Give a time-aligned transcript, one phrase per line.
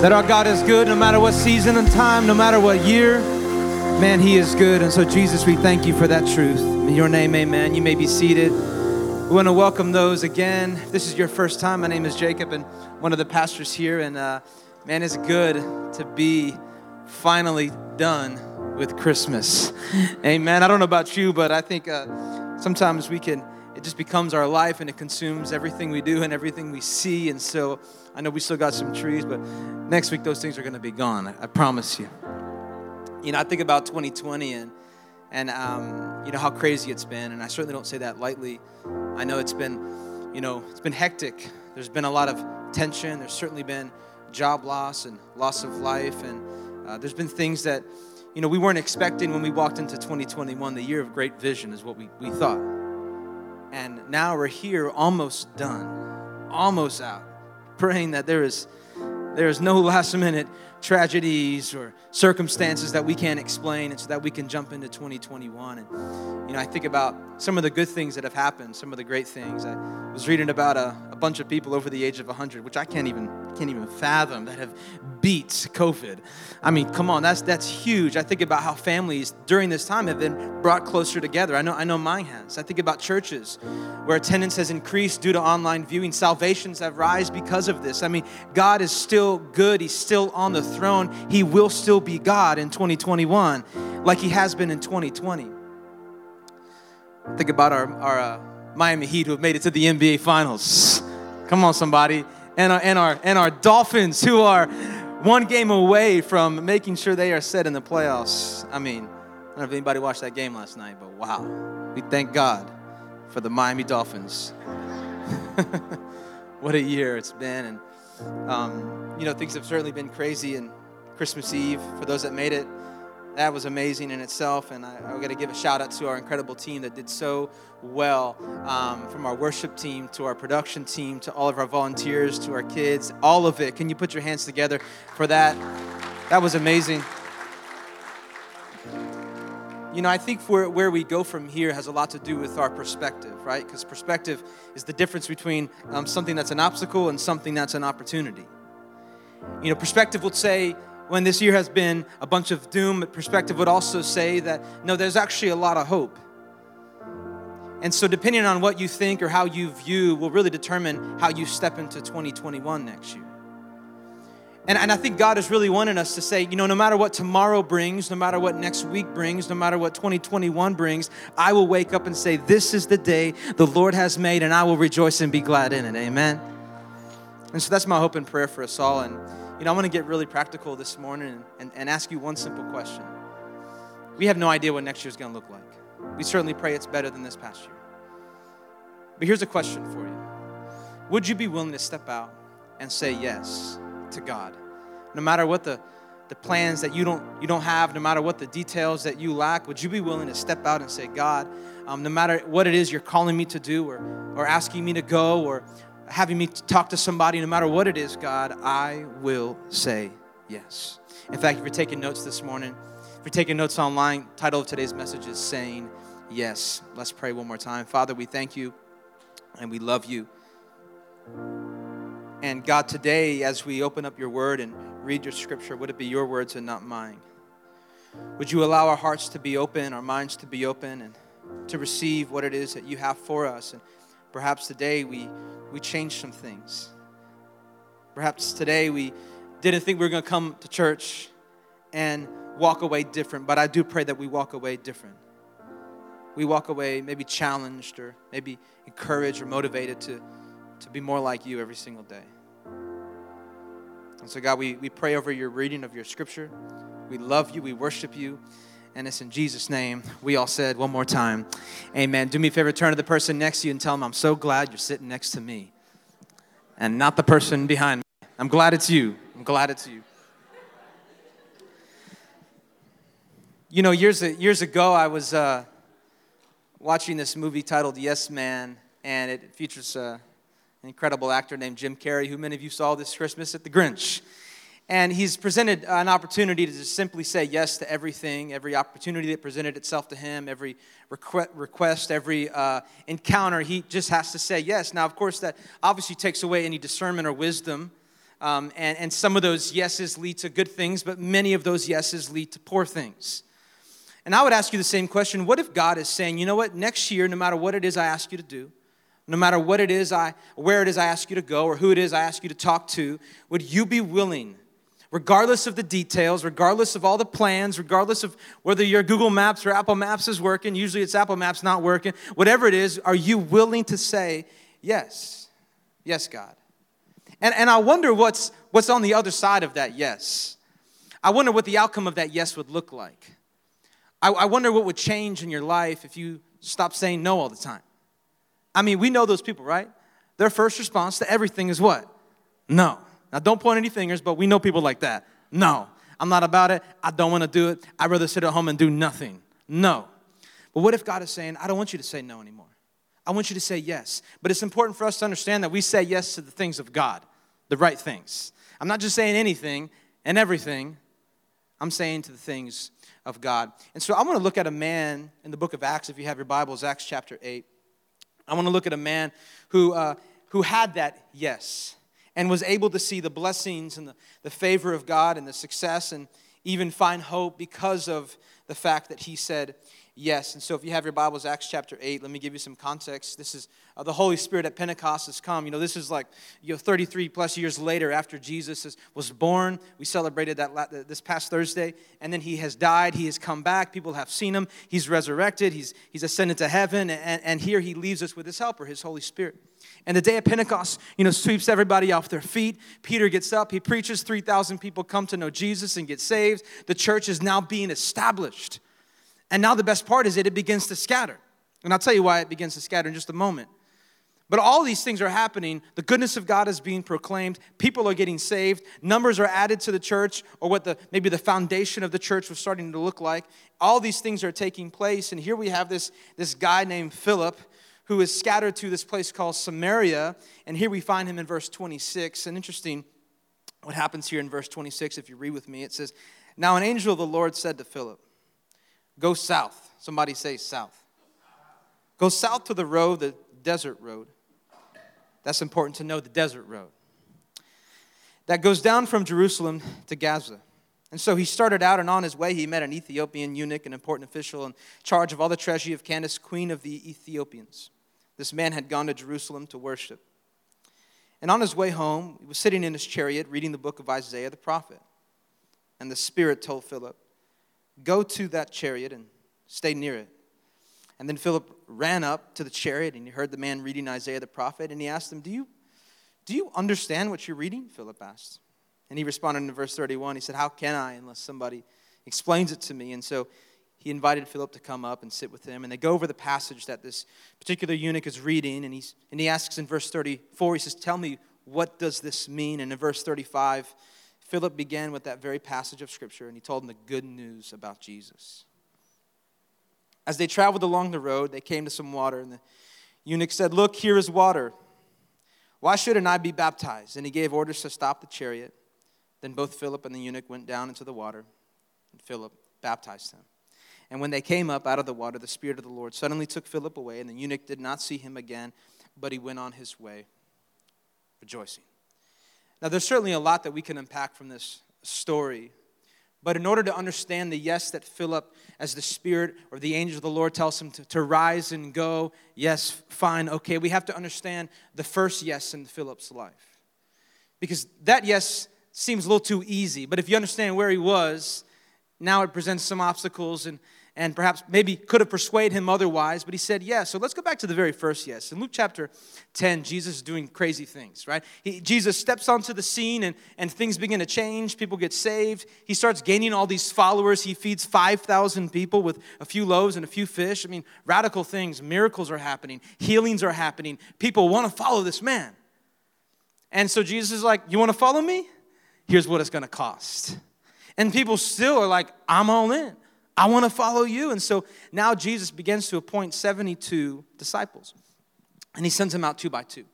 [0.00, 3.20] That our God is good no matter what season and time, no matter what year.
[4.00, 4.80] Man, He is good.
[4.80, 6.58] And so, Jesus, we thank you for that truth.
[6.58, 7.74] In your name, amen.
[7.74, 8.50] You may be seated.
[8.50, 10.72] We want to welcome those again.
[10.72, 12.64] If this is your first time, my name is Jacob and
[13.00, 14.00] one of the pastors here.
[14.00, 14.40] And uh,
[14.86, 16.54] man, it's good to be
[17.04, 19.70] finally done with Christmas.
[20.24, 20.62] Amen.
[20.62, 23.44] I don't know about you, but I think uh, sometimes we can,
[23.76, 27.28] it just becomes our life and it consumes everything we do and everything we see.
[27.28, 27.78] And so,
[28.14, 29.38] I know we still got some trees, but
[29.90, 31.26] next week those things are going to be gone.
[31.26, 32.08] I, I, promise you.
[33.22, 34.70] You know, I think about 2020 and
[35.32, 38.60] and um, you know how crazy it's been, and I certainly don't say that lightly.
[39.16, 39.74] I know it's been,
[40.34, 41.48] you know, it's been hectic.
[41.74, 43.20] There's been a lot of tension.
[43.20, 43.92] There's certainly been
[44.32, 47.84] job loss and loss of life, and uh, there's been things that
[48.34, 50.74] you know we weren't expecting when we walked into 2021.
[50.74, 52.58] The year of great vision is what we we thought,
[53.72, 57.22] and now we're here, almost done, almost out
[57.80, 58.68] praying that there is,
[59.34, 60.48] there is no last minute
[60.80, 65.78] tragedies or circumstances that we can't explain, and so that we can jump into 2021.
[65.78, 65.86] And
[66.48, 68.96] you know, I think about some of the good things that have happened, some of
[68.96, 69.64] the great things.
[69.64, 69.76] I
[70.12, 72.84] was reading about a, a bunch of people over the age of 100, which I
[72.84, 74.72] can't even can't even fathom, that have
[75.20, 76.18] beat COVID.
[76.62, 78.16] I mean, come on, that's that's huge.
[78.16, 81.56] I think about how families during this time have been brought closer together.
[81.56, 82.58] I know I know mine has.
[82.58, 83.58] I think about churches
[84.04, 86.12] where attendance has increased due to online viewing.
[86.12, 88.02] Salvations have rise because of this.
[88.02, 89.80] I mean, God is still good.
[89.80, 91.14] He's still on the throne.
[91.30, 93.64] He will still be God in 2021
[94.04, 95.48] like he has been in 2020.
[97.36, 98.40] Think about our, our uh,
[98.74, 101.02] Miami Heat who have made it to the NBA Finals.
[101.48, 102.24] Come on, somebody.
[102.56, 104.66] And our, and, our, and our Dolphins who are
[105.22, 108.66] one game away from making sure they are set in the playoffs.
[108.72, 111.92] I mean, I don't know if anybody watched that game last night, but wow.
[111.94, 112.70] We thank God
[113.28, 114.50] for the Miami Dolphins.
[116.60, 117.64] what a year it's been.
[117.66, 117.78] And,
[118.48, 120.56] um, you know, things have certainly been crazy.
[120.56, 120.70] And
[121.16, 122.66] Christmas Eve, for those that made it,
[123.36, 124.70] that was amazing in itself.
[124.70, 127.08] And I, I got to give a shout out to our incredible team that did
[127.08, 127.50] so
[127.82, 128.36] well
[128.66, 132.52] um, from our worship team to our production team to all of our volunteers to
[132.52, 133.76] our kids, all of it.
[133.76, 134.80] Can you put your hands together
[135.14, 135.56] for that?
[136.28, 137.02] That was amazing.
[139.92, 142.36] You know, I think for where we go from here has a lot to do
[142.36, 143.66] with our perspective, right?
[143.66, 144.40] Because perspective
[144.76, 148.46] is the difference between um, something that's an obstacle and something that's an opportunity.
[149.62, 150.76] You know, perspective would say,
[151.08, 154.94] when this year has been a bunch of doom, perspective would also say that no,
[154.94, 156.16] there's actually a lot of hope.
[157.82, 161.30] And so, depending on what you think or how you view, will really determine how
[161.30, 163.29] you step into 2021 next year.
[164.68, 166.96] And, and I think God is really wanting us to say, you know, no matter
[166.96, 171.52] what tomorrow brings, no matter what next week brings, no matter what 2021 brings, I
[171.54, 174.64] will wake up and say, This is the day the Lord has made, and I
[174.64, 175.96] will rejoice and be glad in it.
[175.98, 176.40] Amen.
[177.52, 179.00] And so that's my hope and prayer for us all.
[179.00, 179.14] And,
[179.58, 182.18] you know, I want to get really practical this morning and, and, and ask you
[182.18, 183.02] one simple question.
[184.18, 185.62] We have no idea what next year is going to look like.
[186.16, 187.74] We certainly pray it's better than this past year.
[189.18, 190.16] But here's a question for you
[191.08, 192.32] Would you be willing to step out
[192.78, 193.78] and say yes
[194.12, 194.56] to God?
[195.14, 195.80] No matter what the,
[196.28, 199.34] the plans that you don't, you don't have, no matter what the details that you
[199.34, 201.48] lack, would you be willing to step out and say, God,
[201.86, 203.98] um, no matter what it is you're calling me to do or,
[204.36, 205.64] or asking me to go or
[206.06, 210.10] having me talk to somebody, no matter what it is, God, I will say
[210.48, 211.00] yes.
[211.32, 212.74] In fact, if you're taking notes this morning,
[213.18, 215.90] if you're taking notes online, title of today's message is Saying
[216.30, 216.82] Yes.
[216.94, 217.86] Let's pray one more time.
[217.86, 218.72] Father, we thank you
[219.58, 220.28] and we love you.
[222.42, 224.72] And God, today, as we open up your word and
[225.04, 227.20] read your scripture, would it be your words and not mine?
[228.38, 231.14] Would you allow our hearts to be open, our minds to be open, and
[231.68, 233.74] to receive what it is that you have for us?
[233.74, 233.82] And
[234.32, 235.28] perhaps today we,
[235.70, 236.88] we changed some things.
[238.14, 239.12] Perhaps today we
[239.60, 241.28] didn't think we were going to come to church
[241.92, 242.26] and
[242.56, 245.16] walk away different, but I do pray that we walk away different.
[246.36, 250.22] We walk away maybe challenged or maybe encouraged or motivated to
[250.80, 252.24] to be more like you every single day.
[254.20, 256.50] And so, God, we, we pray over your reading of your scripture.
[257.08, 258.38] We love you, we worship you.
[258.94, 261.46] And it's in Jesus' name we all said one more time,
[261.96, 262.28] Amen.
[262.28, 264.12] Do me a favor, turn to the person next to you and tell them, I'm
[264.12, 265.72] so glad you're sitting next to me
[266.76, 268.28] and not the person behind me.
[268.38, 269.16] I'm glad it's you.
[269.36, 270.02] I'm glad it's you.
[273.68, 275.64] You know, years, years ago, I was uh,
[276.80, 280.18] watching this movie titled Yes Man, and it features uh,
[280.82, 283.68] an incredible actor named Jim Carrey, who many of you saw this Christmas at The
[283.68, 284.22] Grinch.
[284.88, 289.42] And he's presented an opportunity to just simply say yes to everything, every opportunity that
[289.42, 290.78] presented itself to him, every
[291.10, 293.60] request, every uh, encounter.
[293.60, 294.94] He just has to say yes.
[294.94, 297.90] Now, of course, that obviously takes away any discernment or wisdom.
[298.40, 301.90] Um, and, and some of those yeses lead to good things, but many of those
[301.90, 303.42] yeses lead to poor things.
[304.24, 306.56] And I would ask you the same question what if God is saying, you know
[306.56, 308.72] what, next year, no matter what it is I ask you to do,
[309.26, 311.76] no matter what it is I, where it is I ask you to go, or
[311.76, 314.56] who it is I ask you to talk to, would you be willing,
[315.10, 319.64] regardless of the details, regardless of all the plans, regardless of whether your Google Maps
[319.64, 323.14] or Apple Maps is working, usually it's Apple Maps not working, whatever it is, are
[323.14, 324.46] you willing to say,
[324.80, 325.48] yes,
[326.04, 326.54] yes, God?
[327.40, 330.56] And, and I wonder what's, what's on the other side of that yes.
[331.22, 333.32] I wonder what the outcome of that yes would look like.
[334.22, 337.48] I, I wonder what would change in your life if you stopped saying no all
[337.48, 337.82] the time.
[338.74, 339.88] I mean, we know those people, right?
[340.36, 342.06] Their first response to everything is what?
[342.68, 342.98] No.
[343.32, 345.26] Now, don't point any fingers, but we know people like that.
[345.50, 345.88] No.
[346.18, 346.82] I'm not about it.
[347.02, 347.84] I don't want to do it.
[347.98, 349.42] I'd rather sit at home and do nothing.
[349.66, 350.06] No.
[350.74, 352.66] But what if God is saying, I don't want you to say no anymore?
[353.26, 354.22] I want you to say yes.
[354.42, 356.92] But it's important for us to understand that we say yes to the things of
[356.92, 357.22] God,
[357.68, 358.52] the right things.
[358.80, 359.90] I'm not just saying anything
[360.24, 360.96] and everything,
[361.80, 362.90] I'm saying to the things
[363.24, 363.72] of God.
[363.94, 366.18] And so I want to look at a man in the book of Acts, if
[366.18, 367.64] you have your Bibles, Acts chapter 8.
[368.50, 369.30] I want to look at a man
[369.68, 370.16] who, uh,
[370.48, 371.94] who had that yes
[372.34, 375.52] and was able to see the blessings and the, the favor of God and the
[375.52, 376.26] success and
[376.64, 379.76] even find hope because of the fact that he said
[380.20, 380.54] yes.
[380.54, 382.76] And so, if you have your Bibles, Acts chapter 8, let me give you some
[382.76, 383.38] context.
[383.38, 385.64] This is uh, the Holy Spirit at Pentecost has come.
[385.64, 386.26] You know, this is like
[386.62, 389.80] you know, 33 plus years later after Jesus is, was born.
[389.98, 391.94] We celebrated that this past Thursday.
[392.20, 393.14] And then he has died.
[393.14, 393.92] He has come back.
[393.92, 394.68] People have seen him.
[394.88, 395.72] He's resurrected.
[395.72, 397.10] He's, he's ascended to heaven.
[397.10, 399.56] And, and here he leaves us with his helper, his Holy Spirit.
[400.06, 402.78] And the day of Pentecost, you know, sweeps everybody off their feet.
[403.02, 406.62] Peter gets up, he preaches, 3,000 people come to know Jesus and get saved.
[406.86, 408.80] The church is now being established.
[409.50, 411.38] And now the best part is that it begins to scatter.
[411.82, 413.68] And I'll tell you why it begins to scatter in just a moment.
[414.48, 415.80] But all these things are happening.
[415.94, 417.60] The goodness of God is being proclaimed.
[417.78, 418.84] People are getting saved.
[419.00, 422.48] Numbers are added to the church, or what the maybe the foundation of the church
[422.48, 423.44] was starting to look like.
[423.80, 425.30] All these things are taking place.
[425.30, 427.60] And here we have this, this guy named Philip
[428.06, 430.34] who is scattered to this place called Samaria.
[430.66, 432.48] And here we find him in verse 26.
[432.48, 433.04] And interesting
[433.84, 436.12] what happens here in verse 26, if you read with me, it says,
[436.56, 438.20] Now an angel of the Lord said to Philip,
[439.20, 439.94] Go south.
[439.98, 440.96] Somebody say south.
[442.18, 444.28] Go south to the road, the desert road.
[445.44, 446.88] That's important to know the desert road.
[448.46, 450.60] That goes down from Jerusalem to Gaza.
[451.12, 453.92] And so he started out, and on his way, he met an Ethiopian eunuch, an
[453.92, 457.90] important official in charge of all the treasury of Candace, queen of the Ethiopians.
[458.36, 460.20] This man had gone to Jerusalem to worship.
[461.42, 464.08] And on his way home, he was sitting in his chariot reading the book of
[464.08, 465.00] Isaiah the prophet.
[465.98, 467.16] And the Spirit told Philip,
[468.02, 469.26] Go to that chariot and
[469.66, 470.28] stay near it.
[471.18, 474.40] And then Philip ran up to the chariot and he heard the man reading Isaiah
[474.40, 475.68] the prophet and he asked him, Do you,
[476.46, 477.88] do you understand what you're reading?
[477.88, 478.60] Philip asked.
[479.10, 480.36] And he responded in verse 31.
[480.36, 481.84] He said, How can I unless somebody
[482.26, 483.12] explains it to me?
[483.12, 483.48] And so
[483.98, 485.84] he invited Philip to come up and sit with him.
[485.84, 487.26] And they go over the passage that this
[487.58, 488.84] particular eunuch is reading.
[488.84, 492.48] And, he's, and he asks in verse 34, he says, Tell me, what does this
[492.48, 492.80] mean?
[492.80, 493.94] And in verse 35,
[494.50, 497.72] Philip began with that very passage of Scripture and he told him the good news
[497.72, 498.64] about Jesus.
[500.26, 502.60] As they traveled along the road, they came to some water, and the
[503.24, 504.72] eunuch said, Look, here is water.
[505.78, 507.16] Why shouldn't I be baptized?
[507.16, 508.74] And he gave orders to stop the chariot.
[509.40, 511.44] Then both Philip and the eunuch went down into the water,
[512.12, 512.52] and Philip
[512.82, 513.40] baptized him.
[514.10, 516.46] And when they came up out of the water, the Spirit of the Lord suddenly
[516.46, 518.72] took Philip away, and the eunuch did not see him again,
[519.16, 520.26] but he went on his way
[521.40, 521.84] rejoicing.
[522.80, 525.72] Now, there's certainly a lot that we can unpack from this story.
[526.42, 530.16] But in order to understand the yes that Philip, as the Spirit or the angel
[530.16, 534.06] of the Lord tells him to, to rise and go, yes, fine, okay, we have
[534.06, 536.78] to understand the first yes in Philip's life.
[537.60, 540.06] Because that yes seems a little too easy.
[540.06, 541.64] But if you understand where he was,
[542.18, 543.78] now it presents some obstacles and
[544.20, 547.08] and perhaps maybe could have persuaded him otherwise, but he said yes.
[547.08, 548.52] So let's go back to the very first yes.
[548.52, 549.08] In Luke chapter
[549.54, 551.42] 10, Jesus is doing crazy things, right?
[551.64, 554.76] He, Jesus steps onto the scene and, and things begin to change.
[554.76, 555.64] People get saved.
[555.86, 557.44] He starts gaining all these followers.
[557.44, 560.66] He feeds 5,000 people with a few loaves and a few fish.
[560.66, 563.98] I mean, radical things, miracles are happening, healings are happening.
[564.18, 565.56] People want to follow this man.
[566.70, 568.46] And so Jesus is like, You want to follow me?
[569.08, 570.38] Here's what it's going to cost.
[570.98, 572.96] And people still are like, I'm all in.
[573.36, 574.30] I want to follow you.
[574.30, 577.94] And so now Jesus begins to appoint 72 disciples,
[578.74, 579.84] and he sends them out two by two.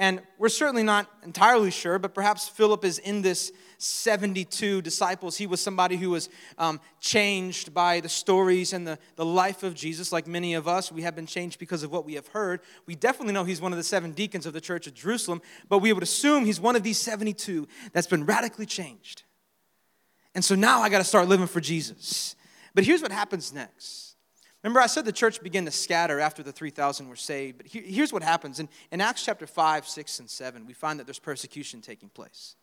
[0.00, 5.36] And we're certainly not entirely sure, but perhaps Philip is in this 72 disciples.
[5.36, 9.74] He was somebody who was um, changed by the stories and the, the life of
[9.74, 10.92] Jesus, like many of us.
[10.92, 12.60] We have been changed because of what we have heard.
[12.86, 15.78] We definitely know he's one of the seven deacons of the church of Jerusalem, but
[15.78, 19.24] we would assume he's one of these 72 that's been radically changed.
[20.32, 22.36] And so now I got to start living for Jesus.
[22.78, 24.14] But here's what happens next
[24.62, 27.58] Remember, I said the church began to scatter after the 3,000 were saved.
[27.58, 28.60] But here's what happens.
[28.60, 32.54] In, in Acts chapter 5, 6, and 7, we find that there's persecution taking place,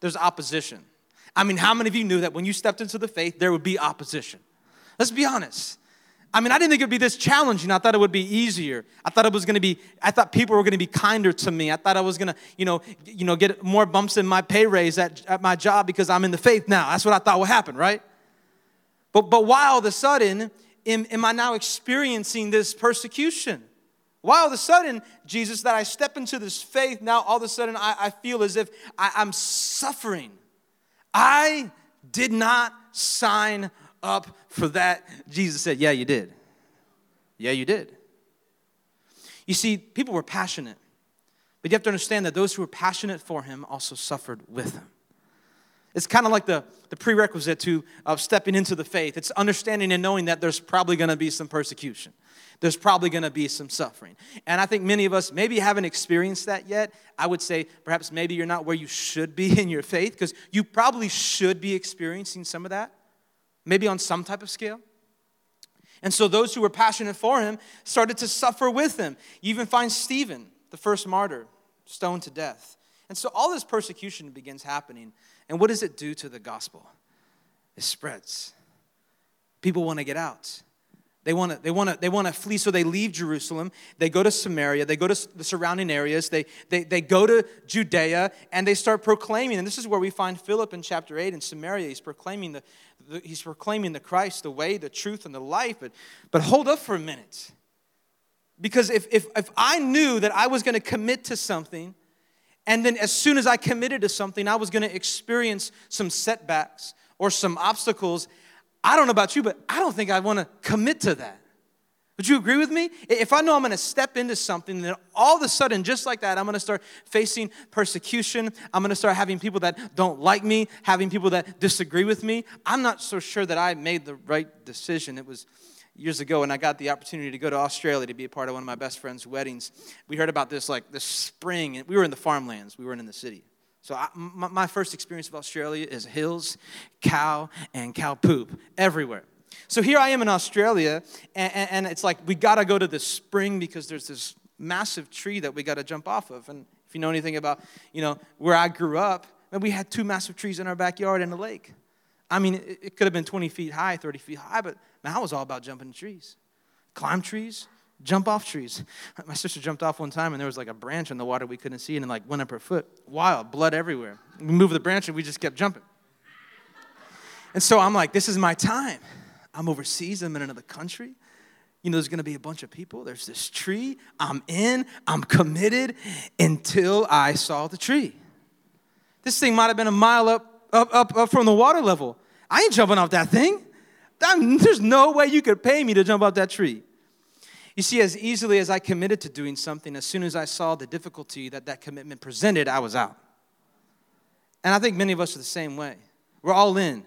[0.00, 0.82] there's opposition.
[1.36, 3.52] I mean, how many of you knew that when you stepped into the faith, there
[3.52, 4.40] would be opposition?
[4.98, 5.78] Let's be honest.
[6.32, 7.70] I mean, I didn't think it would be this challenging.
[7.70, 8.86] I thought it would be easier.
[9.04, 11.30] I thought it was going to be, I thought people were going to be kinder
[11.30, 11.70] to me.
[11.70, 14.40] I thought I was going to, you know, you know, get more bumps in my
[14.40, 16.88] pay raise at, at my job because I'm in the faith now.
[16.88, 18.00] That's what I thought would happen, right?
[19.12, 20.50] But, but why all of a sudden
[20.86, 23.62] am, am I now experiencing this persecution?
[24.22, 27.42] Why all of a sudden, Jesus, that I step into this faith, now all of
[27.42, 30.30] a sudden I, I feel as if I, I'm suffering.
[31.12, 31.70] I
[32.10, 33.70] did not sign
[34.02, 35.06] up for that.
[35.28, 36.32] Jesus said, Yeah, you did.
[37.36, 37.96] Yeah, you did.
[39.46, 40.78] You see, people were passionate,
[41.60, 44.74] but you have to understand that those who were passionate for him also suffered with
[44.74, 44.88] him.
[45.94, 49.16] It's kind of like the, the prerequisite to of stepping into the faith.
[49.16, 52.12] It's understanding and knowing that there's probably going to be some persecution.
[52.60, 54.16] There's probably going to be some suffering.
[54.46, 56.94] And I think many of us maybe haven't experienced that yet.
[57.18, 60.32] I would say perhaps maybe you're not where you should be in your faith because
[60.52, 62.94] you probably should be experiencing some of that,
[63.66, 64.80] maybe on some type of scale.
[66.02, 69.16] And so those who were passionate for him started to suffer with him.
[69.40, 71.46] You even find Stephen, the first martyr,
[71.84, 72.76] stoned to death.
[73.08, 75.12] And so all this persecution begins happening.
[75.48, 76.86] And what does it do to the gospel?
[77.76, 78.52] It spreads.
[79.60, 80.62] People want to get out.
[81.24, 83.70] They want to they want to they want to flee so they leave Jerusalem.
[83.98, 86.28] They go to Samaria, they go to the surrounding areas.
[86.28, 89.58] They they they go to Judea and they start proclaiming.
[89.58, 91.86] And this is where we find Philip in chapter 8 in Samaria.
[91.86, 92.62] He's proclaiming the,
[93.08, 95.76] the he's proclaiming the Christ, the way, the truth and the life.
[95.78, 95.92] But
[96.32, 97.52] but hold up for a minute.
[98.60, 101.94] Because if if if I knew that I was going to commit to something
[102.66, 106.10] and then, as soon as I committed to something, I was going to experience some
[106.10, 108.28] setbacks or some obstacles.
[108.84, 111.40] I don't know about you, but I don't think I want to commit to that.
[112.18, 112.90] Would you agree with me?
[113.08, 116.06] If I know I'm going to step into something, then all of a sudden, just
[116.06, 118.52] like that, I'm going to start facing persecution.
[118.72, 122.22] I'm going to start having people that don't like me, having people that disagree with
[122.22, 122.44] me.
[122.66, 125.18] I'm not so sure that I made the right decision.
[125.18, 125.46] It was
[125.94, 128.48] years ago and I got the opportunity to go to Australia to be a part
[128.48, 129.72] of one of my best friend's weddings.
[130.08, 133.00] We heard about this like this spring, and we were in the farmlands, we weren't
[133.00, 133.44] in the city.
[133.82, 136.56] So I, my, my first experience of Australia is hills,
[137.00, 139.24] cow, and cow poop everywhere.
[139.68, 141.02] So here I am in Australia,
[141.34, 145.40] and, and it's like we gotta go to the spring because there's this massive tree
[145.40, 146.48] that we gotta jump off of.
[146.48, 147.60] And if you know anything about,
[147.92, 151.32] you know, where I grew up, we had two massive trees in our backyard and
[151.32, 151.74] a lake.
[152.32, 155.14] I mean, it, it could have been 20 feet high, 30 feet high, but man,
[155.14, 156.36] I was all about jumping trees.
[156.94, 157.68] Climb trees,
[158.02, 158.84] jump off trees.
[159.26, 161.44] My sister jumped off one time and there was like a branch in the water
[161.44, 162.86] we couldn't see and like went up her foot.
[163.06, 164.18] Wild, blood everywhere.
[164.40, 165.82] We moved the branch and we just kept jumping.
[167.52, 168.98] And so I'm like, this is my time.
[169.52, 171.12] I'm overseas, I'm in another country.
[171.82, 173.04] You know, there's gonna be a bunch of people.
[173.04, 173.98] There's this tree.
[174.18, 175.96] I'm in, I'm committed
[176.38, 178.14] until I saw the tree.
[179.22, 182.16] This thing might have been a mile up, up, up, up from the water level.
[182.50, 183.64] I ain't jumping off that thing.
[184.18, 186.82] There's no way you could pay me to jump off that tree.
[187.76, 190.74] You see, as easily as I committed to doing something, as soon as I saw
[190.74, 193.16] the difficulty that that commitment presented, I was out.
[194.62, 195.96] And I think many of us are the same way.
[196.42, 197.04] We're all in.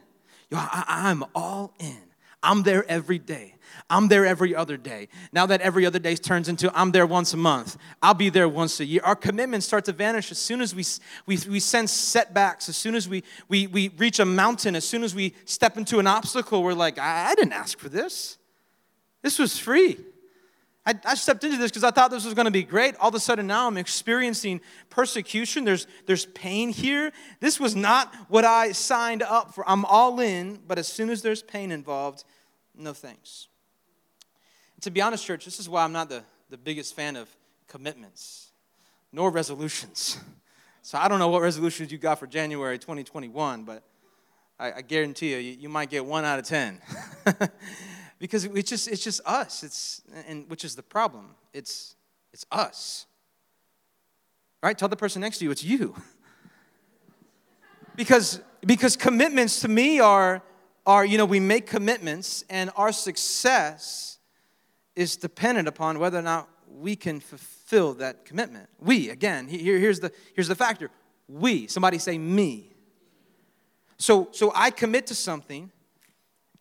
[0.49, 1.97] Yo, I, am all in.
[2.41, 3.54] I'm there every day.
[3.89, 5.09] I'm there every other day.
[5.31, 8.49] Now that every other day turns into I'm there once a month, I'll be there
[8.49, 9.01] once a year.
[9.03, 10.83] Our commitments start to vanish as soon as we,
[11.27, 15.03] we, we sense setbacks, as soon as we, we, we reach a mountain, as soon
[15.03, 18.39] as we step into an obstacle, we're like, I, I didn't ask for this.
[19.21, 19.99] This was free.
[20.83, 22.95] I, I stepped into this because I thought this was going to be great.
[22.97, 25.63] All of a sudden, now I'm experiencing persecution.
[25.63, 27.11] There's, there's pain here.
[27.39, 29.67] This was not what I signed up for.
[29.69, 32.23] I'm all in, but as soon as there's pain involved,
[32.75, 33.47] no thanks.
[34.85, 37.27] To be honest, church, this is why I'm not the, the biggest fan of
[37.67, 38.51] commitments
[39.11, 40.19] nor resolutions.
[40.83, 43.81] So I don't know what resolutions you got for January 2021, but
[44.59, 46.79] I, I guarantee you, you, you might get one out of 10.
[48.19, 51.33] because it's just, it's just us, it's, and which is the problem.
[51.51, 51.95] It's,
[52.31, 53.07] it's us.
[54.61, 55.95] Right, tell the person next to you, it's you.
[57.95, 60.43] because, because commitments to me are
[60.85, 64.14] are, you know, we make commitments and our success
[64.95, 68.69] is dependent upon whether or not we can fulfill that commitment.
[68.79, 70.89] We, again, here, here's, the, here's the factor.
[71.27, 72.71] We, somebody say me.
[73.97, 75.71] So, so I commit to something,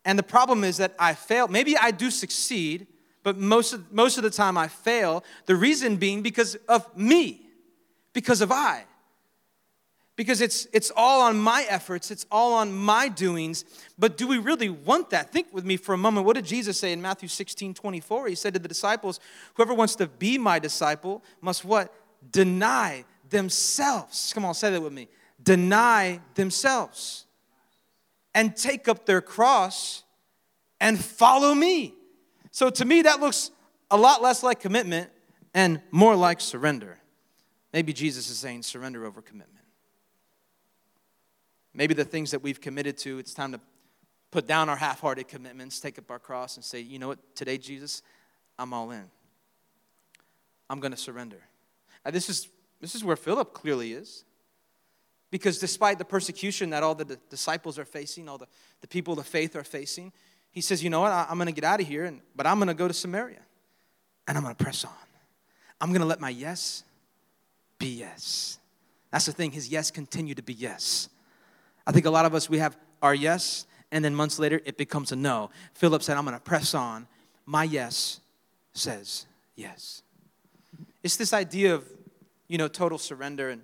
[0.05, 1.47] and the problem is that I fail.
[1.47, 2.87] Maybe I do succeed,
[3.23, 5.23] but most of, most of the time I fail.
[5.45, 7.41] The reason being because of me,
[8.13, 8.85] because of I
[10.15, 13.65] because it's, it's all on my efforts, it's all on my doings.
[13.99, 15.31] But do we really want that?
[15.31, 16.25] Think with me for a moment.
[16.25, 18.27] What did Jesus say in Matthew 16 24?
[18.27, 19.19] He said to the disciples,
[19.55, 21.93] Whoever wants to be my disciple must what?
[22.31, 24.31] Deny themselves.
[24.33, 25.09] Come on, say that with me.
[25.43, 27.25] Deny themselves
[28.33, 30.03] and take up their cross
[30.79, 31.93] and follow me.
[32.51, 33.51] So to me, that looks
[33.91, 35.09] a lot less like commitment
[35.53, 36.99] and more like surrender.
[37.73, 39.64] Maybe Jesus is saying surrender over commitment.
[41.75, 43.59] Maybe the things that we've committed to, it's time to
[44.31, 47.35] put down our half hearted commitments, take up our cross, and say, you know what,
[47.35, 48.01] today, Jesus,
[48.57, 49.03] I'm all in.
[50.69, 51.41] I'm going to surrender.
[52.03, 52.47] Now, this is,
[52.79, 54.23] this is where Philip clearly is.
[55.31, 58.47] Because despite the persecution that all the disciples are facing, all the,
[58.79, 60.13] the people of the faith are facing,
[60.51, 62.47] he says, you know what, I, am going to get out of here, and, but
[62.47, 63.41] I'm going to go to Samaria.
[64.27, 64.91] And I'm going to press on.
[65.81, 66.83] I'm going to let my yes
[67.77, 68.59] be yes.
[69.11, 71.09] That's the thing, his yes continue to be yes.
[71.87, 74.77] I think a lot of us, we have our yes, and then months later, it
[74.77, 75.51] becomes a no.
[75.73, 77.07] Philip said, I'm going to press on.
[77.45, 78.19] My yes
[78.73, 79.25] says
[79.55, 80.01] yes.
[81.03, 81.85] It's this idea of,
[82.47, 83.49] you know, total surrender.
[83.49, 83.61] And,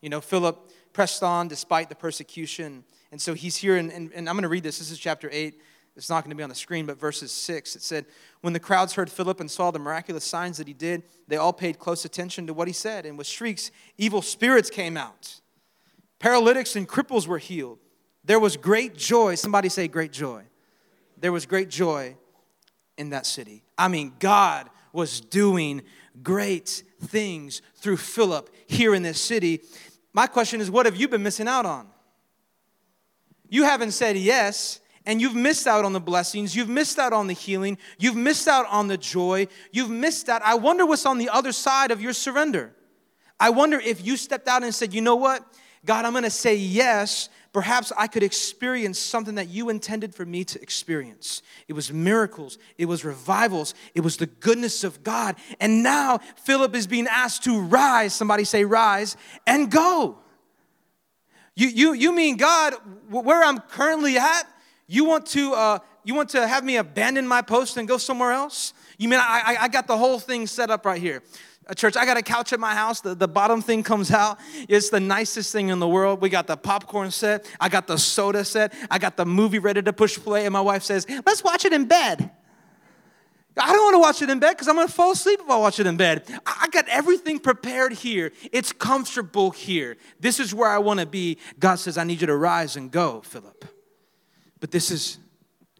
[0.00, 2.84] you know, Philip pressed on despite the persecution.
[3.12, 4.78] And so he's here, and, and, and I'm going to read this.
[4.78, 5.60] This is chapter 8.
[5.96, 7.76] It's not going to be on the screen, but verses 6.
[7.76, 8.06] It said,
[8.40, 11.52] When the crowds heard Philip and saw the miraculous signs that he did, they all
[11.52, 13.04] paid close attention to what he said.
[13.04, 15.40] And with shrieks, evil spirits came out
[16.20, 17.78] Paralytics and cripples were healed.
[18.24, 19.34] There was great joy.
[19.34, 20.44] Somebody say, great joy.
[21.18, 22.16] There was great joy
[22.96, 23.64] in that city.
[23.76, 25.82] I mean, God was doing
[26.22, 29.62] great things through Philip here in this city.
[30.12, 31.88] My question is, what have you been missing out on?
[33.48, 36.54] You haven't said yes, and you've missed out on the blessings.
[36.54, 37.78] You've missed out on the healing.
[37.98, 39.48] You've missed out on the joy.
[39.72, 40.42] You've missed out.
[40.44, 42.74] I wonder what's on the other side of your surrender.
[43.38, 45.42] I wonder if you stepped out and said, you know what?
[45.84, 47.28] God, I'm going to say yes.
[47.52, 51.42] Perhaps I could experience something that you intended for me to experience.
[51.66, 55.36] It was miracles, it was revivals, it was the goodness of God.
[55.58, 58.14] And now Philip is being asked to rise.
[58.14, 59.16] Somebody say, rise
[59.46, 60.18] and go.
[61.56, 62.74] You, you, you mean, God,
[63.08, 64.44] where I'm currently at,
[64.86, 68.32] you want to, uh, you want to have me abandon my post and go somewhere
[68.32, 68.72] else?
[68.96, 71.22] You mean I, I got the whole thing set up right here?
[71.70, 71.96] A church.
[71.96, 73.00] I got a couch at my house.
[73.00, 74.38] The, the bottom thing comes out.
[74.68, 76.20] It's the nicest thing in the world.
[76.20, 77.46] We got the popcorn set.
[77.60, 78.74] I got the soda set.
[78.90, 80.44] I got the movie ready to push play.
[80.44, 82.30] And my wife says, let's watch it in bed.
[83.56, 85.48] I don't want to watch it in bed because I'm going to fall asleep if
[85.48, 86.24] I watch it in bed.
[86.44, 88.32] I got everything prepared here.
[88.52, 89.96] It's comfortable here.
[90.18, 91.38] This is where I want to be.
[91.58, 93.64] God says, I need you to rise and go, Philip.
[94.58, 95.18] But this is,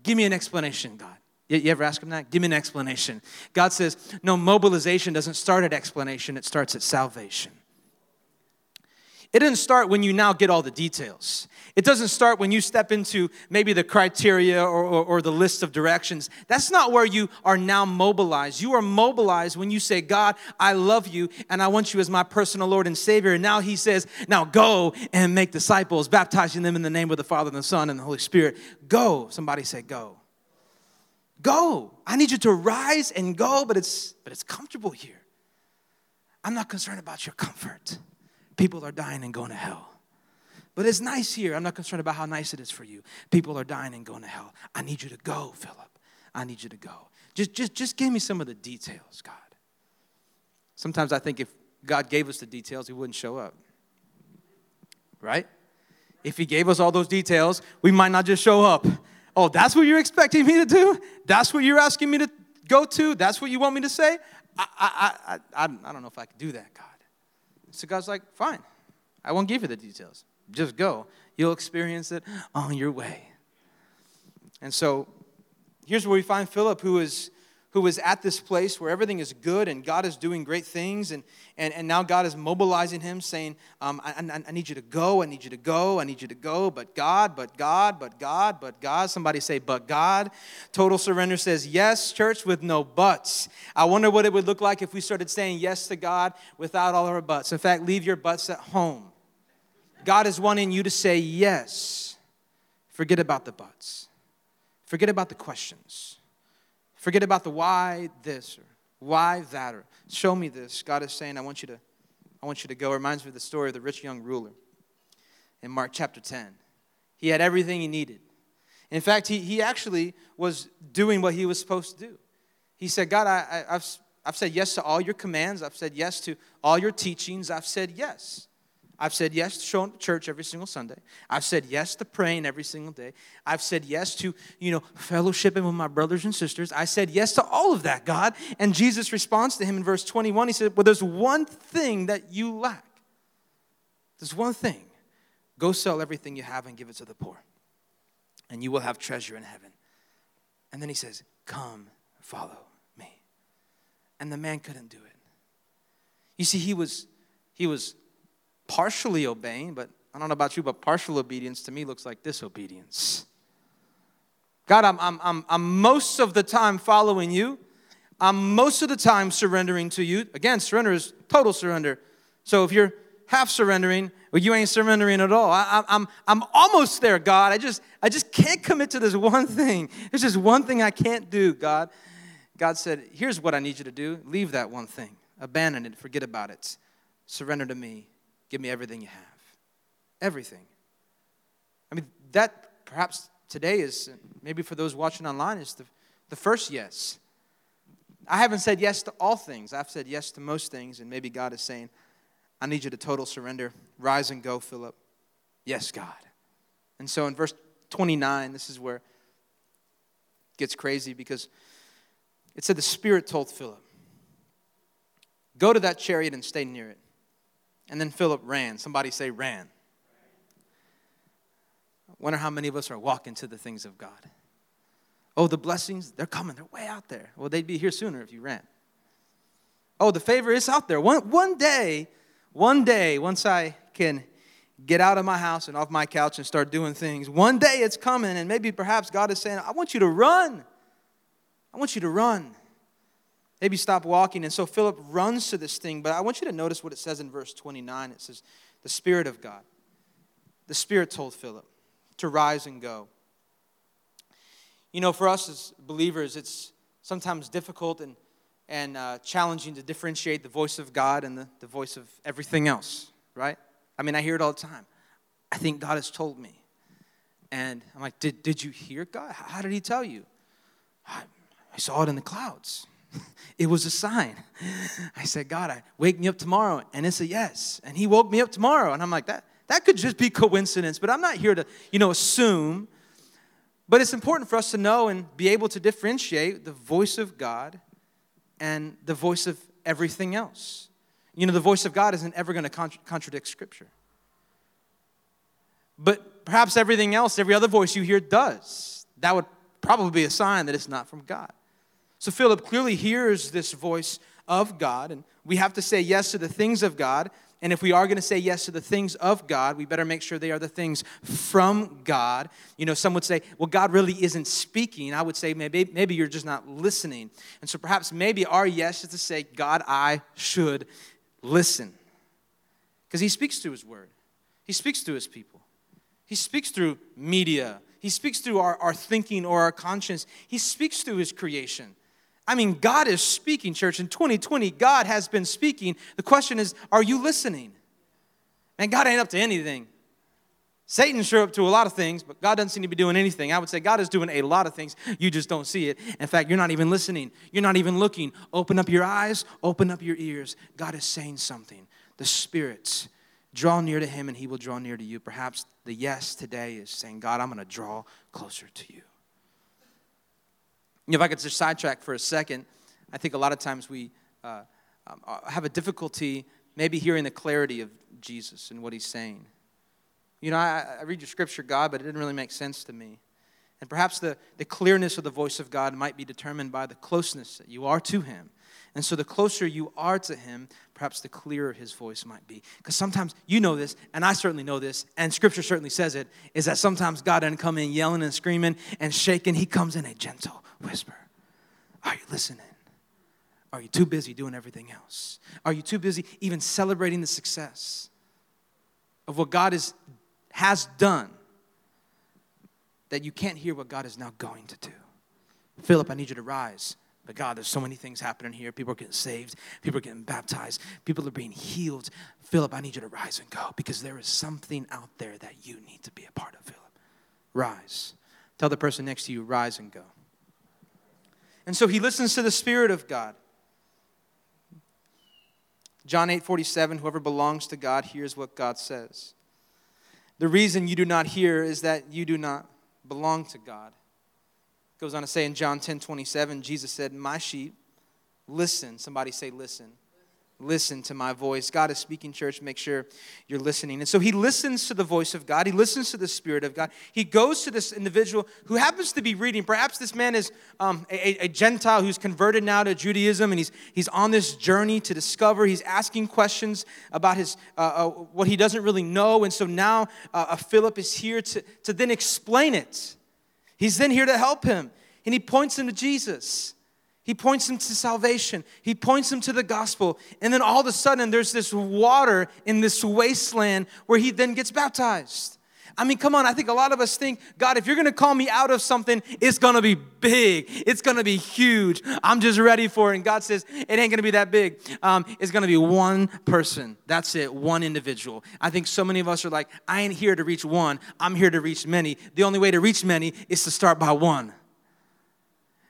[0.02, 1.16] give me an explanation, God.
[1.50, 2.30] You ever ask him that?
[2.30, 3.20] Give me an explanation.
[3.54, 7.50] God says, no, mobilization doesn't start at explanation, it starts at salvation.
[9.32, 11.46] It doesn't start when you now get all the details.
[11.76, 15.62] It doesn't start when you step into maybe the criteria or, or, or, the list
[15.62, 16.30] of directions.
[16.48, 18.60] That's not where you are now mobilized.
[18.60, 22.10] You are mobilized when you say, God, I love you and I want you as
[22.10, 23.34] my personal Lord and Savior.
[23.34, 27.16] And now He says, now go and make disciples, baptizing them in the name of
[27.16, 28.56] the Father and the Son and the Holy Spirit.
[28.88, 29.28] Go.
[29.30, 30.16] Somebody say, go.
[31.42, 31.98] Go.
[32.06, 35.20] I need you to rise and go, but it's but it's comfortable here.
[36.44, 37.98] I'm not concerned about your comfort.
[38.56, 39.90] People are dying and going to hell.
[40.74, 41.54] But it's nice here.
[41.54, 43.02] I'm not concerned about how nice it is for you.
[43.30, 44.54] People are dying and going to hell.
[44.74, 45.98] I need you to go, Philip.
[46.34, 47.08] I need you to go.
[47.34, 49.34] Just, just, just give me some of the details, God.
[50.76, 51.48] Sometimes I think if
[51.84, 53.54] God gave us the details, He wouldn't show up.
[55.20, 55.46] Right?
[56.24, 58.86] If He gave us all those details, we might not just show up.
[59.36, 60.98] Oh, that's what you're expecting me to do?
[61.26, 62.30] That's what you're asking me to
[62.68, 63.14] go to?
[63.14, 64.18] That's what you want me to say?
[64.58, 66.86] I, I, I, I, I don't know if I can do that, God.
[67.70, 68.58] So God's like, fine.
[69.24, 70.24] I won't give you the details.
[70.50, 71.06] Just go.
[71.36, 73.28] You'll experience it on your way.
[74.60, 75.08] And so
[75.86, 77.30] here's where we find Philip, who is
[77.72, 81.12] who is at this place where everything is good and God is doing great things.
[81.12, 81.22] And,
[81.56, 84.80] and, and now God is mobilizing him, saying, um, I, I, I, need you to
[84.80, 86.70] go, I need you to go, I need you to go.
[86.70, 89.10] But God, but God, but God, but God.
[89.10, 90.32] Somebody say, but God.
[90.72, 93.48] Total surrender says, yes, church, with no buts.
[93.76, 96.94] I wonder what it would look like if we started saying yes to God without
[96.94, 97.52] all our buts.
[97.52, 99.12] In fact, leave your buts at home.
[100.04, 102.16] God is wanting you to say yes.
[102.88, 104.08] Forget about the buts.
[104.86, 106.19] Forget about the questions.
[107.00, 108.64] Forget about the why this or
[108.98, 110.82] why that or show me this.
[110.82, 111.80] God is saying, I want you to,
[112.42, 112.90] I want you to go.
[112.90, 114.50] It reminds me of the story of the rich young ruler
[115.62, 116.54] in Mark chapter 10.
[117.16, 118.20] He had everything he needed.
[118.90, 122.18] In fact, he, he actually was doing what he was supposed to do.
[122.76, 123.86] He said, God, I, I, I've,
[124.26, 125.62] I've said yes to all your commands.
[125.62, 127.50] I've said yes to all your teachings.
[127.50, 128.46] I've said yes.
[129.02, 130.98] I've said yes to showing up to church every single Sunday.
[131.30, 133.14] I've said yes to praying every single day.
[133.46, 136.70] I've said yes to, you know, fellowshipping with my brothers and sisters.
[136.70, 138.34] I said yes to all of that, God.
[138.58, 140.48] And Jesus responds to him in verse 21.
[140.48, 142.84] He said, Well, there's one thing that you lack.
[144.18, 144.84] There's one thing.
[145.58, 147.42] Go sell everything you have and give it to the poor,
[148.50, 149.70] and you will have treasure in heaven.
[150.72, 151.86] And then he says, Come,
[152.20, 152.58] follow
[152.98, 153.22] me.
[154.20, 155.16] And the man couldn't do it.
[156.36, 157.06] You see, he was,
[157.54, 157.94] he was
[158.70, 162.22] partially obeying, but I don't know about you, but partial obedience to me looks like
[162.22, 163.26] disobedience.
[164.68, 167.58] God, I'm, I'm, I'm, I'm most of the time following you.
[168.20, 170.20] I'm most of the time surrendering to you.
[170.34, 171.98] Again, surrender is total surrender.
[172.44, 172.94] So if you're
[173.26, 175.50] half surrendering, well, you ain't surrendering at all.
[175.50, 177.52] I, I'm, I'm almost there, God.
[177.52, 179.88] I just, I just can't commit to this one thing.
[180.12, 181.90] There's just one thing I can't do, God.
[182.56, 185.96] God said, Here's what I need you to do leave that one thing, abandon it,
[185.96, 186.76] forget about it,
[187.26, 188.09] surrender to me.
[188.50, 189.22] Give me everything you have.
[190.20, 190.66] Everything.
[191.90, 194.10] I mean, that perhaps today is,
[194.42, 195.84] maybe for those watching online, is the,
[196.28, 197.18] the first yes.
[198.28, 199.72] I haven't said yes to all things.
[199.72, 201.88] I've said yes to most things, and maybe God is saying,
[202.60, 203.72] I need you to total surrender.
[203.98, 204.94] Rise and go, Philip.
[205.64, 206.12] Yes, God.
[206.98, 207.54] And so in verse
[207.88, 209.02] 29, this is where it
[210.58, 211.48] gets crazy because
[212.54, 213.82] it said the Spirit told Philip,
[215.56, 216.98] Go to that chariot and stay near it.
[217.90, 218.78] And then Philip ran.
[218.78, 219.68] Somebody say, ran.
[222.08, 224.30] I wonder how many of us are walking to the things of God.
[225.36, 226.54] Oh, the blessings, they're coming.
[226.54, 227.32] They're way out there.
[227.36, 228.62] Well, they'd be here sooner if you ran.
[229.98, 231.00] Oh, the favor is out there.
[231.00, 232.08] One, one day,
[232.52, 234.22] one day, once I can
[234.86, 237.80] get out of my house and off my couch and start doing things, one day
[237.80, 240.64] it's coming, and maybe perhaps God is saying, I want you to run.
[241.74, 242.54] I want you to run
[243.60, 244.44] maybe stop walking.
[244.44, 246.98] And so Philip runs to this thing, but I want you to notice what it
[246.98, 248.10] says in verse 29.
[248.10, 248.42] It says,
[248.82, 249.62] The Spirit of God.
[250.66, 251.66] The Spirit told Philip
[252.18, 253.08] to rise and go.
[254.92, 258.16] You know, for us as believers, it's sometimes difficult and,
[258.68, 262.68] and uh, challenging to differentiate the voice of God and the, the voice of everything
[262.68, 263.56] else, right?
[263.98, 264.86] I mean, I hear it all the time.
[265.52, 266.60] I think God has told me.
[267.52, 269.32] And I'm like, did, did you hear God?
[269.32, 270.24] How did He tell you?
[271.06, 271.22] I,
[271.72, 272.86] I saw it in the clouds.
[273.58, 274.36] It was a sign.
[275.14, 276.80] I said, God, I wake me up tomorrow.
[276.94, 277.78] And it's a yes.
[277.84, 278.94] And he woke me up tomorrow.
[278.94, 281.98] And I'm like, that, that could just be coincidence, but I'm not here to, you
[281.98, 282.88] know, assume.
[283.86, 287.36] But it's important for us to know and be able to differentiate the voice of
[287.36, 287.78] God
[288.58, 290.88] and the voice of everything else.
[291.34, 293.88] You know, the voice of God isn't ever going to contra- contradict Scripture.
[295.98, 299.06] But perhaps everything else, every other voice you hear does.
[299.18, 299.44] That would
[299.82, 301.52] probably be a sign that it's not from God.
[302.20, 306.38] So Philip clearly hears this voice of God, and we have to say yes to
[306.38, 307.30] the things of God.
[307.62, 310.04] And if we are going to say yes to the things of God, we better
[310.04, 312.50] make sure they are the things from God.
[312.76, 315.14] You know, some would say, well, God really isn't speaking.
[315.14, 317.30] I would say, maybe, maybe you're just not listening.
[317.62, 320.86] And so perhaps maybe our yes is to say, God, I should
[321.42, 321.94] listen.
[323.08, 324.10] Because He speaks through His word,
[324.64, 325.60] He speaks through His people,
[326.26, 331.02] He speaks through media, He speaks through our, our thinking or our conscience, He speaks
[331.02, 331.96] through His creation.
[332.50, 334.00] I mean, God is speaking, church.
[334.00, 335.94] In 2020, God has been speaking.
[336.16, 337.70] The question is, are you listening?
[338.76, 339.86] And God ain't up to anything.
[340.84, 343.14] Satan sure up to a lot of things, but God doesn't seem to be doing
[343.14, 343.52] anything.
[343.52, 344.96] I would say God is doing a lot of things.
[345.20, 345.98] You just don't see it.
[346.18, 347.30] In fact, you're not even listening.
[347.52, 348.32] You're not even looking.
[348.52, 350.56] Open up your eyes, open up your ears.
[350.76, 351.86] God is saying something.
[352.16, 353.08] The spirits
[353.54, 355.20] draw near to him and he will draw near to you.
[355.20, 359.02] Perhaps the yes today is saying, God, I'm going to draw closer to you.
[361.14, 362.66] If I could just sidetrack for a second,
[363.12, 364.10] I think a lot of times we
[364.44, 364.62] uh,
[365.06, 366.46] um, uh, have a difficulty
[366.76, 369.44] maybe hearing the clarity of Jesus and what he's saying.
[370.40, 372.92] You know, I, I read your scripture, God, but it didn't really make sense to
[372.92, 373.18] me.
[373.80, 376.94] And perhaps the, the clearness of the voice of God might be determined by the
[376.94, 378.50] closeness that you are to him.
[378.94, 382.62] And so the closer you are to him, perhaps the clearer his voice might be.
[382.78, 386.28] Because sometimes you know this, and I certainly know this, and scripture certainly says it,
[386.54, 389.54] is that sometimes God doesn't come in yelling and screaming and shaking.
[389.54, 391.14] He comes in a gentle whisper.
[392.02, 392.60] Are you listening?
[393.72, 395.38] Are you too busy doing everything else?
[395.64, 398.10] Are you too busy even celebrating the success
[399.28, 399.94] of what God is,
[400.50, 401.30] has done?
[403.10, 404.94] that you can't hear what God is now going to do.
[405.82, 406.96] Philip, I need you to rise.
[407.30, 408.72] But God, there's so many things happening here.
[408.72, 412.10] People are getting saved, people are getting baptized, people are being healed.
[412.42, 415.54] Philip, I need you to rise and go because there is something out there that
[415.62, 416.90] you need to be a part of, Philip.
[417.54, 418.14] Rise.
[418.58, 420.02] Tell the person next to you, rise and go.
[421.66, 423.36] And so he listens to the Spirit of God.
[426.04, 429.34] John 8 47, whoever belongs to God hears what God says.
[430.40, 432.66] The reason you do not hear is that you do not
[433.06, 433.92] belong to God.
[435.00, 437.74] Goes on to say in John 10 27, Jesus said, My sheep
[438.50, 438.98] listen.
[438.98, 439.92] Somebody say, listen.
[440.62, 441.70] Listen to my voice.
[441.70, 442.60] God is speaking, church.
[442.60, 443.06] Make sure
[443.48, 444.00] you're listening.
[444.00, 445.66] And so he listens to the voice of God.
[445.66, 446.90] He listens to the Spirit of God.
[447.12, 449.64] He goes to this individual who happens to be reading.
[449.64, 453.72] Perhaps this man is um, a, a, Gentile who's converted now to Judaism, and he's,
[453.94, 455.64] he's on this journey to discover.
[455.64, 459.44] He's asking questions about his, uh, uh, what he doesn't really know.
[459.44, 463.16] And so now uh, Philip is here to, to then explain it.
[463.80, 464.90] He's then here to help him.
[465.24, 466.74] And he points him to Jesus.
[467.22, 468.62] He points him to salvation.
[468.82, 470.18] He points him to the gospel.
[470.42, 474.52] And then all of a sudden, there's this water in this wasteland where he then
[474.52, 475.56] gets baptized.
[476.00, 478.10] I mean, come on, I think a lot of us think, God, if you're gonna
[478.10, 482.00] call me out of something, it's gonna be big, it's gonna be huge.
[482.22, 483.16] I'm just ready for it.
[483.16, 484.80] And God says, it ain't gonna be that big.
[485.02, 486.96] Um, it's gonna be one person.
[487.06, 488.42] That's it, one individual.
[488.62, 491.34] I think so many of us are like, I ain't here to reach one, I'm
[491.34, 492.16] here to reach many.
[492.34, 494.54] The only way to reach many is to start by one.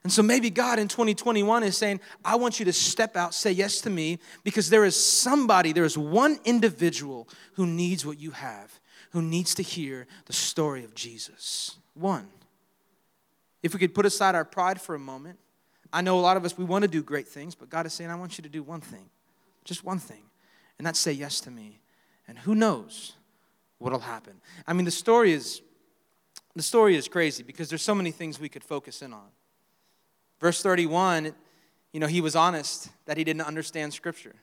[0.03, 3.53] And so maybe God in 2021 is saying, I want you to step out, say
[3.53, 8.33] yes to me, because there is somebody, there is one individual who needs what you
[8.33, 11.77] have, who needs to hear the story of Jesus.
[11.95, 12.29] One.
[13.63, 15.39] If we could put aside our pride for a moment,
[15.93, 17.93] I know a lot of us, we want to do great things, but God is
[17.93, 19.11] saying, I want you to do one thing,
[19.65, 20.23] just one thing,
[20.79, 21.81] and that's say yes to me.
[22.29, 23.15] And who knows
[23.79, 24.35] what'll happen?
[24.67, 25.63] I mean, the story is.
[26.57, 29.29] The story is crazy because there's so many things we could focus in on.
[30.41, 31.33] Verse 31,
[31.93, 34.35] you know, he was honest that he didn't understand Scripture.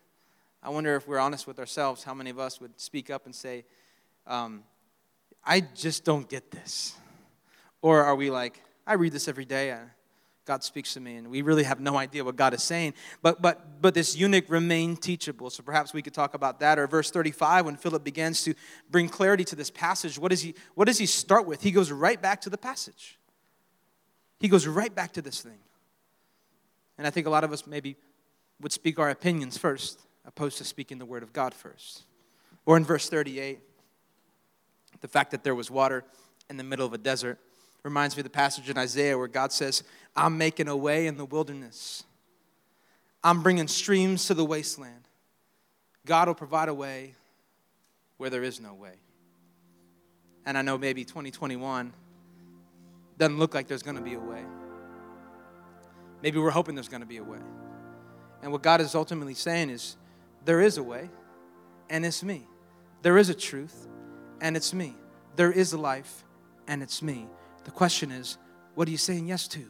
[0.63, 3.35] I wonder if we're honest with ourselves, how many of us would speak up and
[3.35, 3.65] say,
[4.27, 4.63] um,
[5.43, 6.95] I just don't get this?
[7.81, 9.71] Or are we like, I read this every day.
[9.71, 9.79] Uh,
[10.47, 12.93] God speaks to me, and we really have no idea what God is saying.
[13.21, 15.49] But but but this eunuch remained teachable.
[15.49, 16.79] So perhaps we could talk about that.
[16.79, 18.53] Or verse 35, when Philip begins to
[18.89, 21.61] bring clarity to this passage, what does he what does he start with?
[21.61, 23.19] He goes right back to the passage.
[24.39, 25.59] He goes right back to this thing.
[26.97, 27.97] And I think a lot of us maybe
[28.61, 32.05] would speak our opinions first, opposed to speaking the word of God first.
[32.65, 33.59] Or in verse 38,
[35.01, 36.03] the fact that there was water
[36.49, 37.39] in the middle of a desert
[37.83, 39.83] reminds me of the passage in Isaiah where God says,
[40.15, 42.03] I'm making a way in the wilderness,
[43.23, 45.07] I'm bringing streams to the wasteland.
[46.05, 47.15] God will provide a way
[48.17, 48.93] where there is no way.
[50.45, 51.91] And I know maybe 2021
[53.17, 54.43] doesn't look like there's going to be a way.
[56.21, 57.39] Maybe we're hoping there's going to be a way.
[58.41, 59.97] And what God is ultimately saying is
[60.45, 61.09] there is a way,
[61.89, 62.47] and it's me.
[63.01, 63.87] There is a truth,
[64.41, 64.95] and it's me.
[65.35, 66.23] There is a life,
[66.67, 67.27] and it's me.
[67.63, 68.37] The question is,
[68.75, 69.65] what are you saying yes to?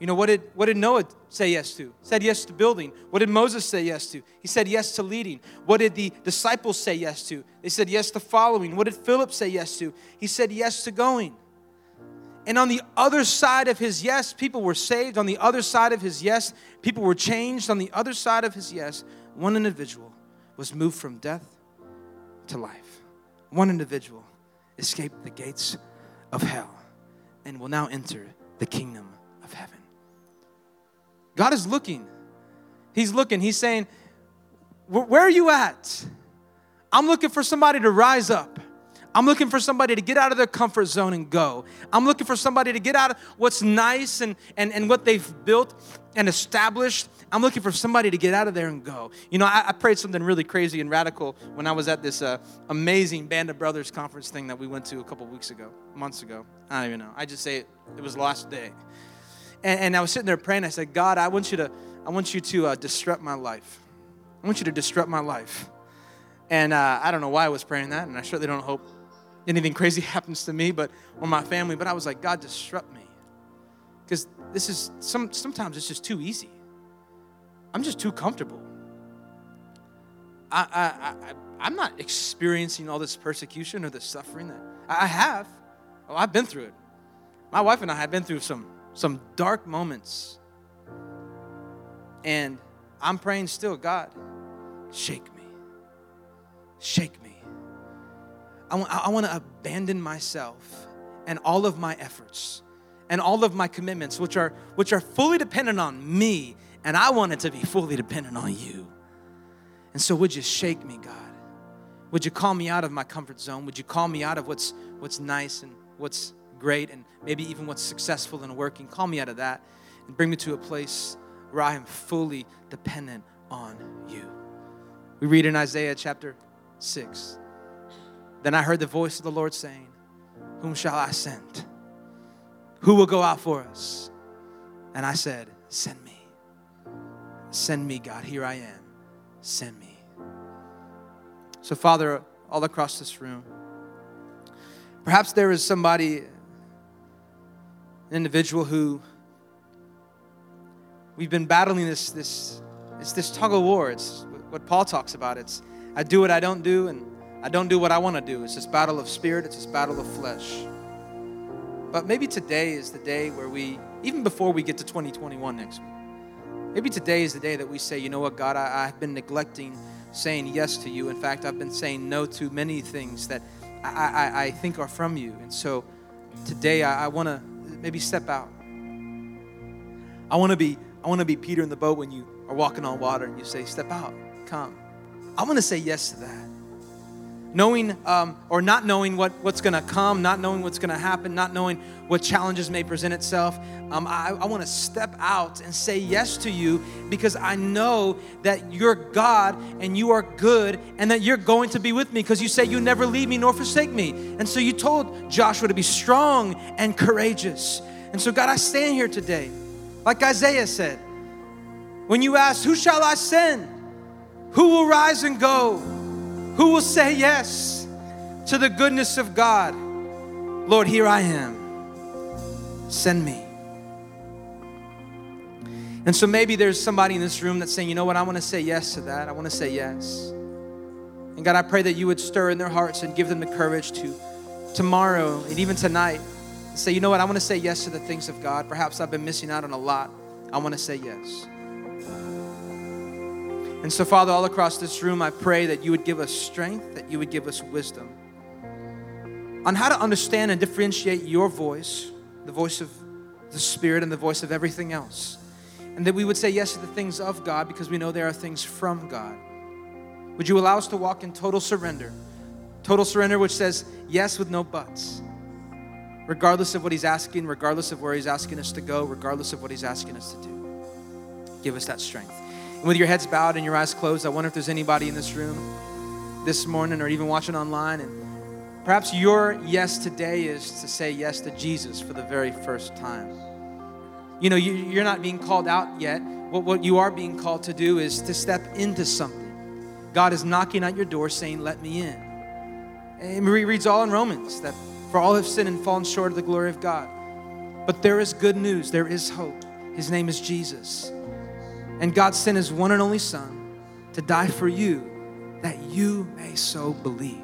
[0.00, 1.94] You know, what did, what did Noah say yes to?
[2.02, 2.92] Said yes to building.
[3.10, 4.22] What did Moses say yes to?
[4.40, 5.40] He said yes to leading.
[5.66, 7.44] What did the disciples say yes to?
[7.62, 8.76] They said yes to following.
[8.76, 9.94] What did Philip say yes to?
[10.18, 11.36] He said yes to going.
[12.46, 15.16] And on the other side of his yes, people were saved.
[15.16, 17.70] On the other side of his yes, people were changed.
[17.70, 20.12] On the other side of his yes, one individual
[20.56, 21.53] was moved from death
[22.48, 23.00] to life.
[23.50, 24.24] One individual
[24.78, 25.76] escaped the gates
[26.32, 26.74] of hell
[27.44, 28.26] and will now enter
[28.58, 29.08] the kingdom
[29.42, 29.78] of heaven.
[31.36, 32.06] God is looking.
[32.94, 33.40] He's looking.
[33.40, 33.86] He's saying,
[34.88, 36.04] Where are you at?
[36.92, 38.60] I'm looking for somebody to rise up.
[39.14, 41.64] I'm looking for somebody to get out of their comfort zone and go.
[41.92, 45.44] I'm looking for somebody to get out of what's nice and, and, and what they've
[45.44, 45.74] built
[46.16, 47.08] and established.
[47.30, 49.12] I'm looking for somebody to get out of there and go.
[49.30, 52.22] You know, I, I prayed something really crazy and radical when I was at this
[52.22, 55.70] uh, amazing Band of Brothers conference thing that we went to a couple weeks ago,
[55.94, 56.44] months ago.
[56.68, 57.12] I don't even know.
[57.16, 58.72] I just say it, it was last day.
[59.62, 60.64] And, and I was sitting there praying.
[60.64, 61.70] I said, God, I want you to,
[62.04, 63.80] I want you to uh, disrupt my life.
[64.42, 65.70] I want you to disrupt my life.
[66.50, 68.86] And uh, I don't know why I was praying that, and I certainly don't hope
[69.46, 71.76] anything crazy happens to me, but or my family.
[71.76, 73.06] But I was like, God, disrupt me,
[74.04, 75.32] because this is some.
[75.32, 76.50] Sometimes it's just too easy.
[77.72, 78.60] I'm just too comfortable.
[80.50, 85.48] I, I, I I'm not experiencing all this persecution or this suffering that I have.
[86.08, 86.74] Oh, I've been through it.
[87.50, 90.38] My wife and I have been through some some dark moments,
[92.24, 92.58] and
[93.00, 94.10] I'm praying still, God,
[94.92, 95.42] shake me,
[96.78, 97.23] shake me
[98.82, 100.86] I want, to abandon myself
[101.26, 102.62] and all of my efforts
[103.10, 107.10] and all of my commitments, which are, which are fully dependent on me, and I
[107.10, 108.86] want it to be fully dependent on you.
[109.92, 111.14] And so, would you shake me, God?
[112.10, 113.66] Would you call me out of my comfort zone?
[113.66, 117.66] Would you call me out of what's, what's nice and what's great and maybe even
[117.66, 118.86] what's successful and working?
[118.86, 119.62] Call me out of that
[120.06, 121.16] and bring me to a place
[121.50, 123.76] where I am fully dependent on
[124.08, 124.28] you.
[125.20, 126.36] We read in Isaiah chapter
[126.78, 127.38] 6.
[128.44, 129.88] Then I heard the voice of the Lord saying,
[130.60, 131.64] Whom shall I send?
[132.80, 134.10] Who will go out for us?
[134.94, 136.18] And I said, Send me.
[137.50, 138.22] Send me, God.
[138.22, 138.80] Here I am.
[139.40, 139.96] Send me.
[141.62, 143.44] So, Father, all across this room,
[145.04, 146.26] perhaps there is somebody, an
[148.12, 149.00] individual who
[151.16, 152.60] we've been battling this, this,
[153.00, 153.90] it's this tug of war.
[153.90, 155.38] It's what Paul talks about.
[155.38, 155.62] It's
[155.96, 157.13] I do what I don't do, and
[157.44, 158.42] I don't do what I want to do.
[158.42, 160.64] It's this battle of spirit, it's this battle of flesh.
[161.92, 165.78] But maybe today is the day where we, even before we get to 2021 next
[165.78, 165.88] week,
[166.72, 169.12] maybe today is the day that we say, you know what, God, I, have been
[169.12, 169.76] neglecting
[170.10, 171.10] saying yes to you.
[171.10, 173.42] In fact, I've been saying no to many things that
[173.84, 175.36] I, I, I think are from you.
[175.42, 175.84] And so
[176.46, 177.42] today I, I want to
[177.82, 178.48] maybe step out.
[180.30, 182.54] I want to be I want to be Peter in the boat when you are
[182.54, 184.14] walking on water and you say, Step out,
[184.46, 184.74] come.
[185.36, 186.53] I want to say yes to that
[187.54, 190.98] knowing um, or not knowing what, what's going to come, not knowing what's going to
[190.98, 191.76] happen, not knowing
[192.08, 193.56] what challenges may present itself,
[193.90, 198.18] um, I, I want to step out and say yes to you because I know
[198.42, 202.20] that you're God and you are good and that you're going to be with me
[202.20, 204.10] because you say you never leave me nor forsake me.
[204.10, 207.80] And so you told Joshua to be strong and courageous.
[208.12, 209.50] And so, God, I stand here today,
[210.04, 210.98] like Isaiah said,
[212.06, 213.68] when you ask, Who shall I send?
[214.52, 215.93] Who will rise and go?
[216.56, 217.86] Who will say yes
[218.46, 219.74] to the goodness of God?
[219.74, 222.90] Lord, here I am.
[222.90, 223.44] Send me.
[226.06, 228.36] And so maybe there's somebody in this room that's saying, you know what, I want
[228.36, 229.28] to say yes to that.
[229.28, 230.30] I want to say yes.
[231.36, 233.46] And God, I pray that you would stir in their hearts and give them the
[233.46, 234.14] courage to
[234.74, 236.20] tomorrow and even tonight
[236.74, 238.68] say, you know what, I want to say yes to the things of God.
[238.68, 240.10] Perhaps I've been missing out on a lot.
[240.52, 241.46] I want to say yes.
[243.84, 246.94] And so, Father, all across this room, I pray that you would give us strength,
[246.94, 248.08] that you would give us wisdom
[249.66, 252.10] on how to understand and differentiate your voice,
[252.46, 252.90] the voice of
[253.50, 255.36] the Spirit, and the voice of everything else.
[255.80, 258.26] And that we would say yes to the things of God because we know there
[258.26, 259.36] are things from God.
[260.38, 262.10] Would you allow us to walk in total surrender?
[262.84, 265.20] Total surrender, which says yes with no buts.
[266.26, 269.60] Regardless of what He's asking, regardless of where He's asking us to go, regardless of
[269.60, 270.84] what He's asking us to do.
[271.62, 272.32] Give us that strength.
[272.84, 275.32] With your heads bowed and your eyes closed, I wonder if there's anybody in this
[275.32, 281.10] room this morning or even watching online and perhaps your yes today is to say
[281.10, 283.40] yes to Jesus for the very first time.
[284.38, 286.18] You know, you, are not being called out yet.
[286.18, 289.40] What, what you are being called to do is to step into something.
[290.12, 292.22] God is knocking at your door saying, Let me in.
[293.18, 294.74] And Marie reads all in Romans that
[295.10, 297.08] for all have sinned and fallen short of the glory of God.
[297.86, 299.64] But there is good news, there is hope.
[299.96, 301.10] His name is Jesus.
[302.00, 303.78] And God sent his one and only Son
[304.12, 305.10] to die for you
[305.62, 307.40] that you may so believe.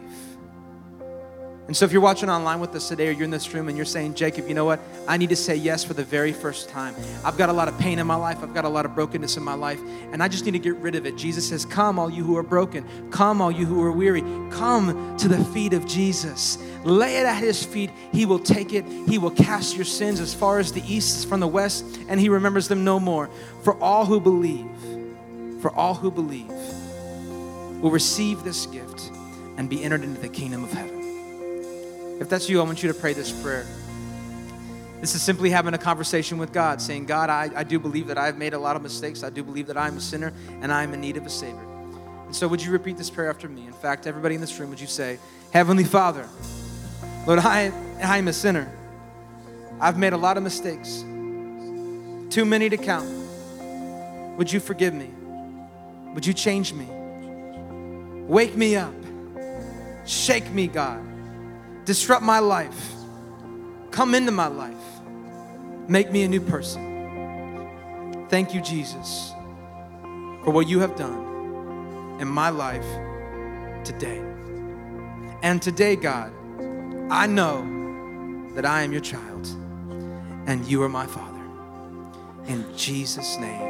[1.71, 3.77] And so, if you're watching online with us today or you're in this room and
[3.77, 4.81] you're saying, Jacob, you know what?
[5.07, 6.97] I need to say yes for the very first time.
[7.25, 9.37] I've got a lot of pain in my life, I've got a lot of brokenness
[9.37, 9.79] in my life,
[10.11, 11.17] and I just need to get rid of it.
[11.17, 12.85] Jesus says, Come, all you who are broken.
[13.13, 14.23] Come, all you who are weary.
[14.51, 16.59] Come to the feet of Jesus.
[16.83, 17.91] Lay it at his feet.
[18.11, 18.85] He will take it.
[18.85, 22.29] He will cast your sins as far as the east from the west, and he
[22.29, 23.31] remembers them no more.
[23.63, 24.67] For all who believe,
[25.63, 26.51] for all who believe,
[27.81, 29.13] will receive this gift
[29.57, 31.00] and be entered into the kingdom of heaven.
[32.21, 33.67] If that's you, I want you to pray this prayer.
[35.01, 38.19] This is simply having a conversation with God, saying, God, I, I do believe that
[38.19, 39.25] I've made a lot of mistakes.
[39.25, 41.67] I do believe that I'm a sinner and I'm in need of a Savior.
[42.27, 43.67] And so, would you repeat this prayer after me?
[43.67, 45.19] In fact, everybody in this room, would you say,
[45.51, 46.29] Heavenly Father,
[47.27, 48.71] Lord, I, I am a sinner.
[49.81, 53.09] I've made a lot of mistakes, too many to count.
[54.37, 55.09] Would you forgive me?
[56.15, 56.87] Would you change me?
[58.27, 58.93] Wake me up.
[60.05, 61.10] Shake me, God
[61.91, 62.95] disrupt my life,
[63.91, 64.87] come into my life,
[65.89, 68.27] make me a new person.
[68.29, 69.33] Thank you, Jesus,
[70.45, 72.87] for what you have done in my life
[73.83, 74.23] today.
[75.43, 76.33] And today, God,
[77.11, 79.49] I know that I am your child
[80.47, 81.43] and you are my Father.
[82.47, 83.70] In Jesus' name.